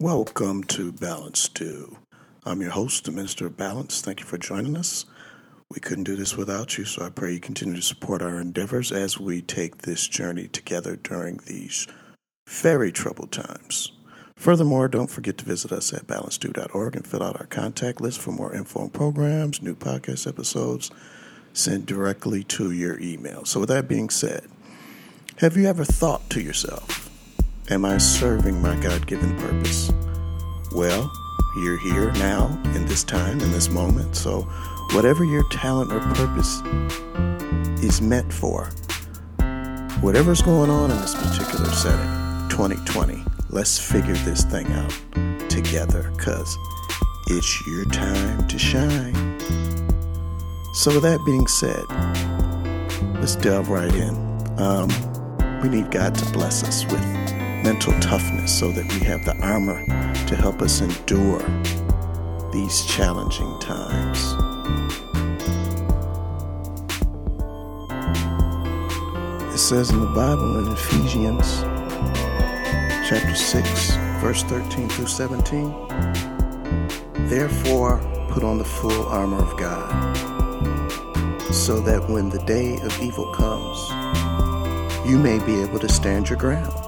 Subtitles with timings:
[0.00, 1.98] Welcome to Balance Due.
[2.44, 4.00] I'm your host, the Minister of Balance.
[4.00, 5.06] Thank you for joining us.
[5.74, 8.92] We couldn't do this without you, so I pray you continue to support our endeavors
[8.92, 11.88] as we take this journey together during these
[12.46, 13.90] very troubled times.
[14.36, 18.30] Furthermore, don't forget to visit us at balancedu.org and fill out our contact list for
[18.30, 20.92] more info on programs, new podcast episodes
[21.52, 23.44] sent directly to your email.
[23.44, 24.46] So, with that being said,
[25.38, 27.07] have you ever thought to yourself,
[27.70, 29.92] Am I serving my God given purpose?
[30.72, 31.12] Well,
[31.58, 34.16] you're here now, in this time, in this moment.
[34.16, 34.40] So,
[34.92, 36.62] whatever your talent or purpose
[37.84, 38.70] is meant for,
[40.00, 46.56] whatever's going on in this particular setting, 2020, let's figure this thing out together because
[47.26, 49.12] it's your time to shine.
[50.72, 51.84] So, with that being said,
[53.20, 54.14] let's delve right in.
[54.58, 54.88] Um,
[55.62, 59.84] we need God to bless us with mental toughness so that we have the armor
[60.26, 61.40] to help us endure
[62.52, 64.18] these challenging times.
[69.52, 71.62] It says in the Bible in Ephesians
[73.08, 75.72] chapter 6, verse 13 through 17,
[77.28, 77.98] Therefore
[78.30, 80.16] put on the full armor of God,
[81.52, 83.90] so that when the day of evil comes,
[85.08, 86.87] you may be able to stand your ground.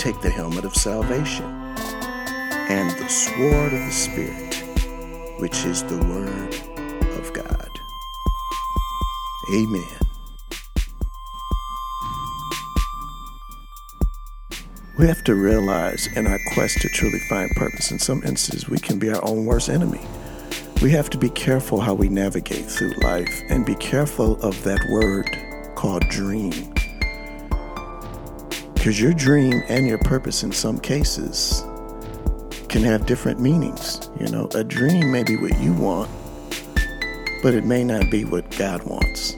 [0.00, 4.54] take the helmet of salvation and the sword of the Spirit,
[5.40, 6.54] which is the Word
[7.18, 7.68] of God.
[9.52, 9.84] Amen.
[14.98, 18.78] We have to realize in our quest to truly find purpose, in some instances, we
[18.78, 20.00] can be our own worst enemy.
[20.80, 24.80] We have to be careful how we navigate through life and be careful of that
[24.88, 26.72] word called dream
[28.80, 31.62] because your dream and your purpose, in some cases,
[32.70, 34.08] can have different meanings.
[34.18, 36.10] You know, a dream may be what you want,
[37.42, 39.34] but it may not be what God wants.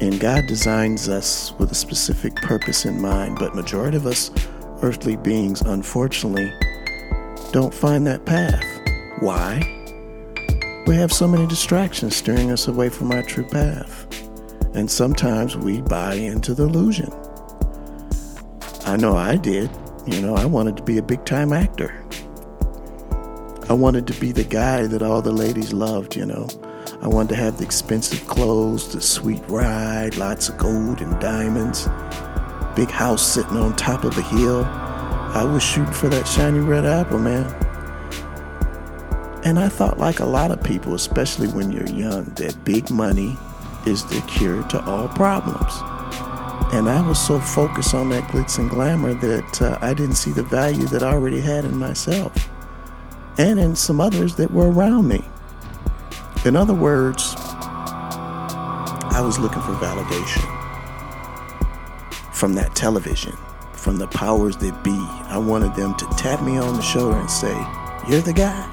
[0.00, 4.30] And God designs us with a specific purpose in mind, but majority of us
[4.80, 6.50] earthly beings, unfortunately,
[7.52, 8.64] don't find that path.
[9.18, 9.60] Why?
[10.86, 14.06] We have so many distractions steering us away from our true path.
[14.74, 17.19] And sometimes we buy into the illusion.
[18.90, 19.70] I know I did.
[20.04, 21.94] You know, I wanted to be a big time actor.
[23.68, 26.48] I wanted to be the guy that all the ladies loved, you know.
[27.00, 31.86] I wanted to have the expensive clothes, the sweet ride, lots of gold and diamonds,
[32.74, 34.64] big house sitting on top of a hill.
[34.64, 37.46] I was shooting for that shiny red apple, man.
[39.44, 43.36] And I thought, like a lot of people, especially when you're young, that big money
[43.86, 45.80] is the cure to all problems.
[46.72, 50.30] And I was so focused on that glitz and glamour that uh, I didn't see
[50.30, 52.48] the value that I already had in myself
[53.38, 55.24] and in some others that were around me.
[56.44, 57.34] In other words,
[59.12, 60.46] I was looking for validation
[62.32, 63.36] from that television,
[63.72, 64.96] from the powers that be.
[65.28, 67.52] I wanted them to tap me on the shoulder and say,
[68.08, 68.66] You're the guy.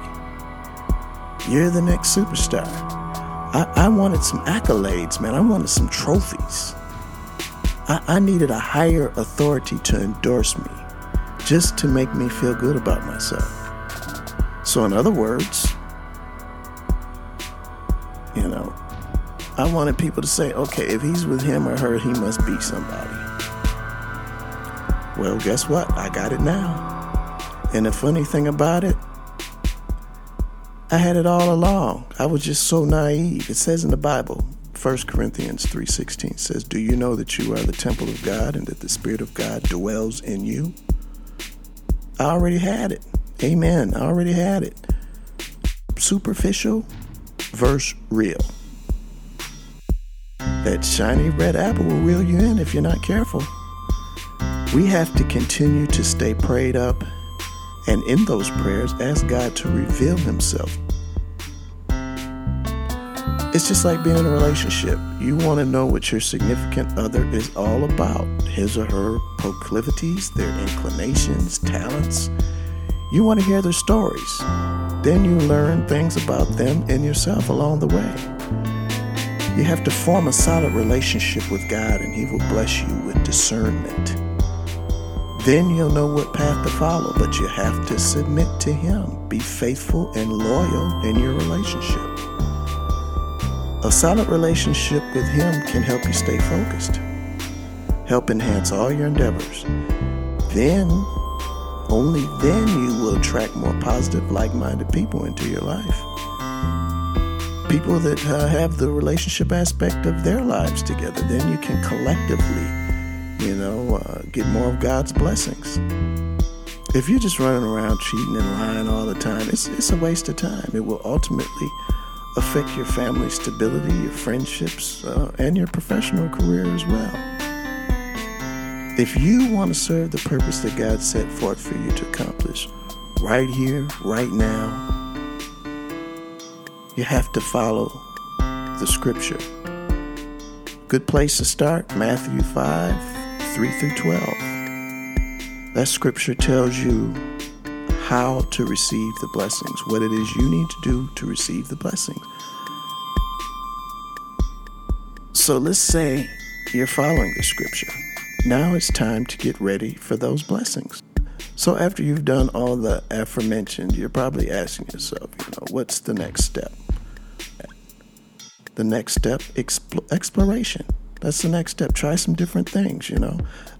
[1.48, 2.66] You're the next superstar.
[3.52, 5.34] I, I wanted some accolades, man.
[5.34, 6.74] I wanted some trophies.
[7.88, 10.70] I, I needed a higher authority to endorse me,
[11.46, 13.54] just to make me feel good about myself.
[14.66, 15.72] So, in other words,
[18.36, 18.74] you know,
[19.56, 22.60] I wanted people to say, okay, if he's with him or her, he must be
[22.60, 23.10] somebody.
[25.18, 25.90] Well, guess what?
[25.94, 27.38] I got it now.
[27.72, 28.96] And the funny thing about it,
[30.90, 32.06] I had it all along.
[32.18, 33.50] I was just so naive.
[33.50, 34.46] It says in the Bible,
[34.78, 38.64] 1 Corinthians 3:16 says, "Do you know that you are the temple of God and
[38.68, 40.72] that the spirit of God dwells in you?"
[42.20, 43.02] I already had it.
[43.42, 43.92] Amen.
[43.94, 44.76] I already had it.
[45.96, 46.86] Superficial
[47.52, 48.38] verse real.
[50.38, 53.42] That shiny red apple will reel you in if you're not careful.
[54.72, 57.02] We have to continue to stay prayed up
[57.88, 60.78] and in those prayers ask God to reveal himself
[63.58, 65.00] It's just like being in a relationship.
[65.18, 70.30] You want to know what your significant other is all about his or her proclivities,
[70.30, 72.30] their inclinations, talents.
[73.10, 74.38] You want to hear their stories.
[75.02, 79.56] Then you learn things about them and yourself along the way.
[79.56, 83.24] You have to form a solid relationship with God, and He will bless you with
[83.24, 84.14] discernment.
[85.44, 89.28] Then you'll know what path to follow, but you have to submit to Him.
[89.28, 92.27] Be faithful and loyal in your relationship.
[93.88, 96.96] A solid relationship with Him can help you stay focused,
[98.06, 99.64] help enhance all your endeavors.
[100.52, 100.90] Then,
[101.88, 105.98] only then, you will attract more positive, like minded people into your life.
[107.70, 111.22] People that uh, have the relationship aspect of their lives together.
[111.22, 115.78] Then you can collectively you know, uh, get more of God's blessings.
[116.94, 120.28] If you're just running around cheating and lying all the time, it's, it's a waste
[120.28, 120.70] of time.
[120.74, 121.70] It will ultimately
[122.38, 127.10] affect your family stability, your friendships, uh, and your professional career as well.
[128.96, 132.68] If you want to serve the purpose that God set forth for you to accomplish
[133.20, 134.84] right here, right now,
[136.96, 137.88] you have to follow
[138.38, 139.38] the scripture.
[140.86, 145.74] Good place to start Matthew 5 3 through 12.
[145.74, 147.12] That scripture tells you
[148.08, 151.76] how to receive the blessings, what it is you need to do to receive the
[151.76, 152.24] blessings.
[155.34, 156.26] So let's say
[156.72, 157.92] you're following the scripture.
[158.46, 161.02] Now it's time to get ready for those blessings.
[161.54, 166.14] So after you've done all the aforementioned, you're probably asking yourself, you know, what's the
[166.14, 166.72] next step?
[168.76, 170.86] The next step, expl- exploration.
[171.20, 171.92] That's the next step.
[171.92, 173.38] Try some different things, you know.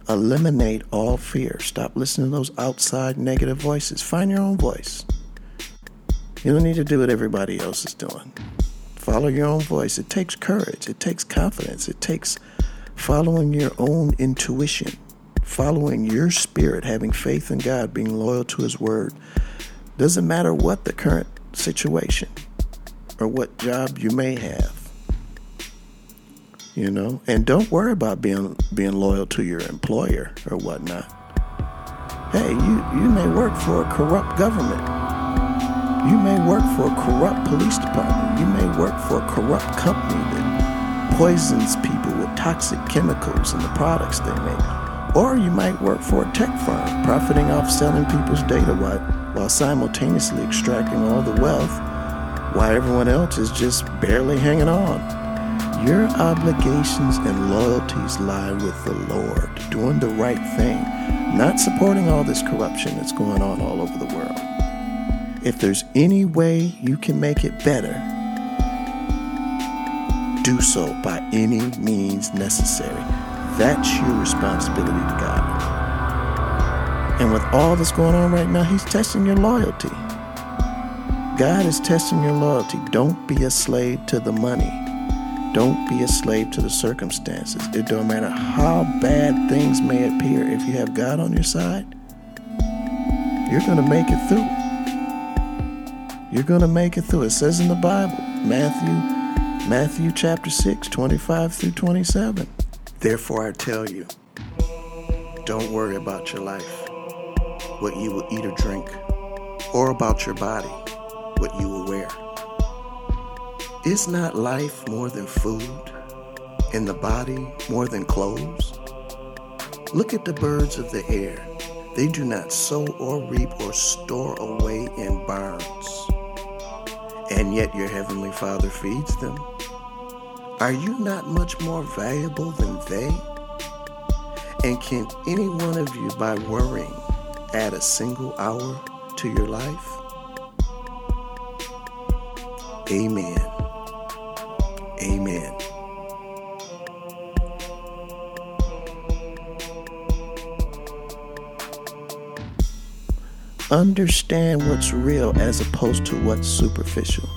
[0.09, 1.59] Eliminate all fear.
[1.61, 4.03] Stop listening to those outside negative voices.
[4.03, 5.05] Find your own voice.
[6.43, 8.33] You don't need to do what everybody else is doing.
[8.95, 9.99] Follow your own voice.
[9.99, 12.39] It takes courage, it takes confidence, it takes
[12.95, 14.93] following your own intuition,
[15.43, 19.15] following your spirit, having faith in God, being loyal to His word.
[19.97, 22.29] Doesn't matter what the current situation
[23.19, 24.78] or what job you may have
[26.79, 27.21] you know?
[27.27, 31.05] And don't worry about being being loyal to your employer or whatnot.
[32.31, 34.81] Hey you you may work for a corrupt government.
[36.09, 38.39] You may work for a corrupt police department.
[38.39, 43.69] You may work for a corrupt company that poisons people with toxic chemicals in the
[43.71, 45.17] products they make.
[45.17, 49.01] Or you might work for a tech firm profiting off selling people's data while,
[49.35, 51.71] while simultaneously extracting all the wealth
[52.55, 55.28] while everyone else is just barely hanging on
[55.87, 60.83] your obligations and loyalties lie with the Lord, doing the right thing,
[61.37, 64.39] not supporting all this corruption that's going on all over the world.
[65.45, 67.95] If there's any way you can make it better,
[70.43, 73.05] do so by any means necessary.
[73.59, 75.61] That's your responsibility to God.
[77.21, 79.91] And with all that's going on right now, He's testing your loyalty.
[81.39, 82.79] God is testing your loyalty.
[82.91, 84.88] Don't be a slave to the money.
[85.59, 87.61] Don't be a slave to the circumstances.
[87.75, 90.49] It don't matter how bad things may appear.
[90.49, 91.85] If you have God on your side,
[93.51, 94.47] you're going to make it through.
[96.31, 97.23] You're going to make it through.
[97.23, 102.47] It says in the Bible, Matthew, Matthew chapter 6, 25 through 27.
[103.01, 104.07] Therefore I tell you,
[105.45, 106.89] don't worry about your life,
[107.81, 108.89] what you will eat or drink,
[109.75, 110.69] or about your body,
[111.39, 112.09] what you will wear.
[113.85, 115.93] Is not life more than food,
[116.75, 118.77] and the body more than clothes?
[119.95, 121.47] Look at the birds of the air.
[121.95, 126.07] They do not sow or reap or store away in barns,
[127.31, 129.39] and yet your heavenly Father feeds them.
[130.61, 133.11] Are you not much more valuable than they?
[134.65, 136.95] And can any one of you, by worrying,
[137.55, 138.81] add a single hour
[139.17, 139.89] to your life?
[142.91, 143.58] Amen.
[153.71, 157.29] Understand what's real as opposed to what's superficial.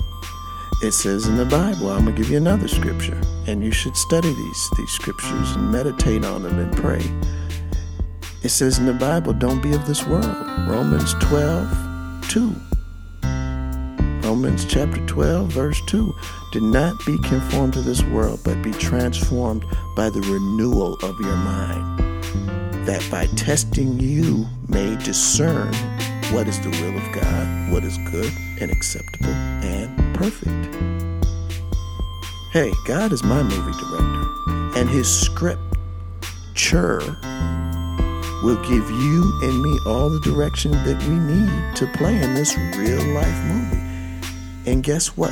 [0.81, 3.97] It says in the Bible, I'm going to give you another scripture, and you should
[3.97, 7.01] study these, these scriptures and meditate on them and pray.
[8.43, 10.25] It says in the Bible, don't be of this world.
[10.69, 12.55] Romans 12, 2.
[14.23, 16.15] Romans chapter 12, verse 2.
[16.53, 19.65] Do not be conformed to this world, but be transformed
[19.97, 22.23] by the renewal of your mind,
[22.87, 25.73] that by testing you may discern
[26.31, 30.49] what is the will of God, what is good and acceptable and perfect.
[32.53, 35.59] Hey, God is my movie director, and His scripture
[38.43, 42.55] will give you and me all the direction that we need to play in this
[42.77, 43.81] real life movie.
[44.65, 45.31] And guess what?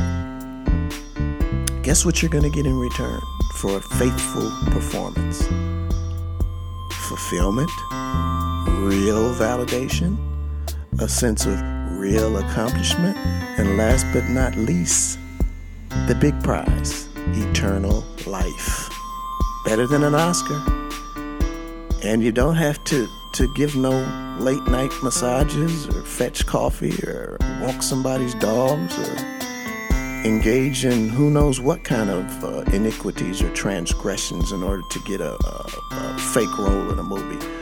[1.81, 3.21] Guess what you're going to get in return
[3.55, 5.47] for a faithful performance?
[7.07, 7.71] Fulfillment,
[8.83, 10.28] real validation,
[11.01, 11.61] a sense of
[11.97, 13.17] real accomplishment,
[13.57, 15.17] and last but not least,
[16.07, 18.89] the big prize eternal life.
[19.65, 20.61] Better than an Oscar.
[22.03, 23.91] And you don't have to, to give no
[24.39, 29.15] late night massages or fetch coffee or walk somebody's dogs or
[30.25, 35.21] engage in who knows what kind of uh, iniquities or transgressions in order to get
[35.21, 37.58] a, a, a fake role in a movie.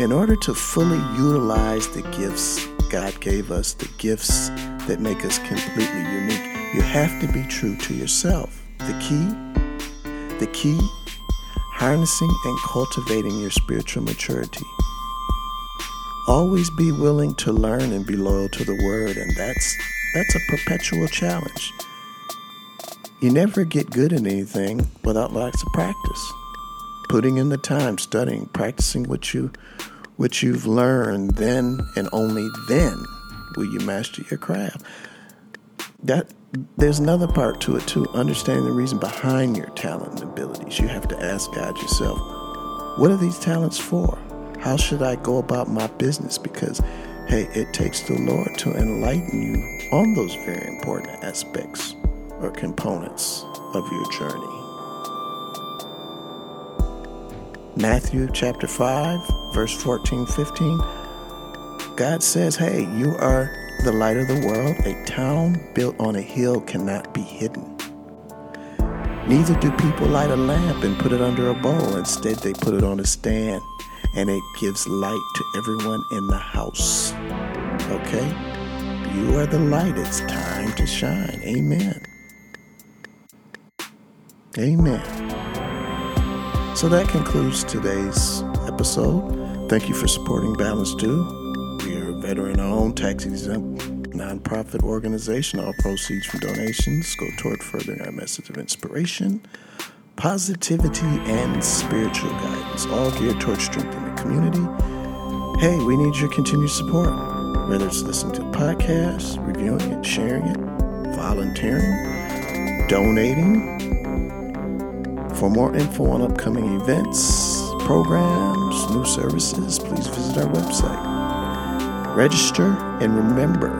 [0.00, 4.48] In order to fully utilize the gifts God gave us, the gifts
[4.86, 8.62] that make us completely unique, you have to be true to yourself.
[8.78, 9.26] The key,
[10.38, 10.78] the key,
[11.72, 14.64] harnessing and cultivating your spiritual maturity.
[16.28, 19.76] Always be willing to learn and be loyal to the word, and that's
[20.14, 21.72] that's a perpetual challenge.
[23.20, 26.32] You never get good at anything without lots of practice.
[27.08, 29.50] Putting in the time, studying, practicing what you
[30.16, 33.04] what you've learned, then and only then
[33.56, 34.82] will you master your craft.
[36.02, 36.32] That
[36.76, 40.78] there's another part to it too, understanding the reason behind your talent and abilities.
[40.78, 42.18] You have to ask God yourself,
[42.98, 44.18] what are these talents for?
[44.58, 46.36] How should I go about my business?
[46.36, 46.80] Because,
[47.28, 51.94] hey, it takes the Lord to enlighten you on those very important aspects
[52.40, 54.67] or components of your journey.
[57.80, 60.78] Matthew chapter 5, verse 14, 15.
[61.94, 63.52] God says, Hey, you are
[63.84, 64.74] the light of the world.
[64.84, 67.76] A town built on a hill cannot be hidden.
[69.28, 71.94] Neither do people light a lamp and put it under a bowl.
[71.94, 73.62] Instead, they put it on a stand
[74.16, 77.12] and it gives light to everyone in the house.
[77.92, 78.26] Okay?
[79.14, 79.96] You are the light.
[79.96, 81.40] It's time to shine.
[81.44, 82.04] Amen.
[84.58, 85.37] Amen.
[86.78, 89.68] So that concludes today's episode.
[89.68, 91.24] Thank you for supporting Balance Due.
[91.84, 93.82] We are a veteran owned, tax exempt
[94.12, 95.58] nonprofit organization.
[95.58, 99.44] All proceeds from donations go toward furthering our message of inspiration,
[100.14, 105.60] positivity, and spiritual guidance, all geared towards strengthening the community.
[105.60, 107.10] Hey, we need your continued support,
[107.68, 110.58] whether it's listening to the podcast, reviewing it, sharing it,
[111.16, 113.77] volunteering, donating.
[115.38, 122.16] For more info on upcoming events, programs, new services, please visit our website.
[122.16, 123.70] Register and remember,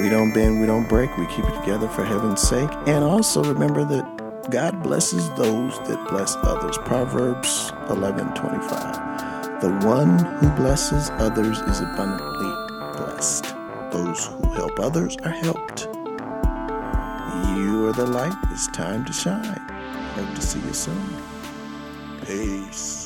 [0.00, 2.70] we don't bend, we don't break, we keep it together for heaven's sake.
[2.86, 6.78] And also remember that God blesses those that bless others.
[6.78, 9.60] Proverbs 11 25.
[9.62, 12.52] The one who blesses others is abundantly
[12.96, 13.46] blessed.
[13.90, 15.88] Those who help others are helped.
[17.92, 18.34] The light.
[18.50, 19.60] It's time to shine.
[20.14, 21.16] Hope to see you soon.
[22.24, 23.01] Peace.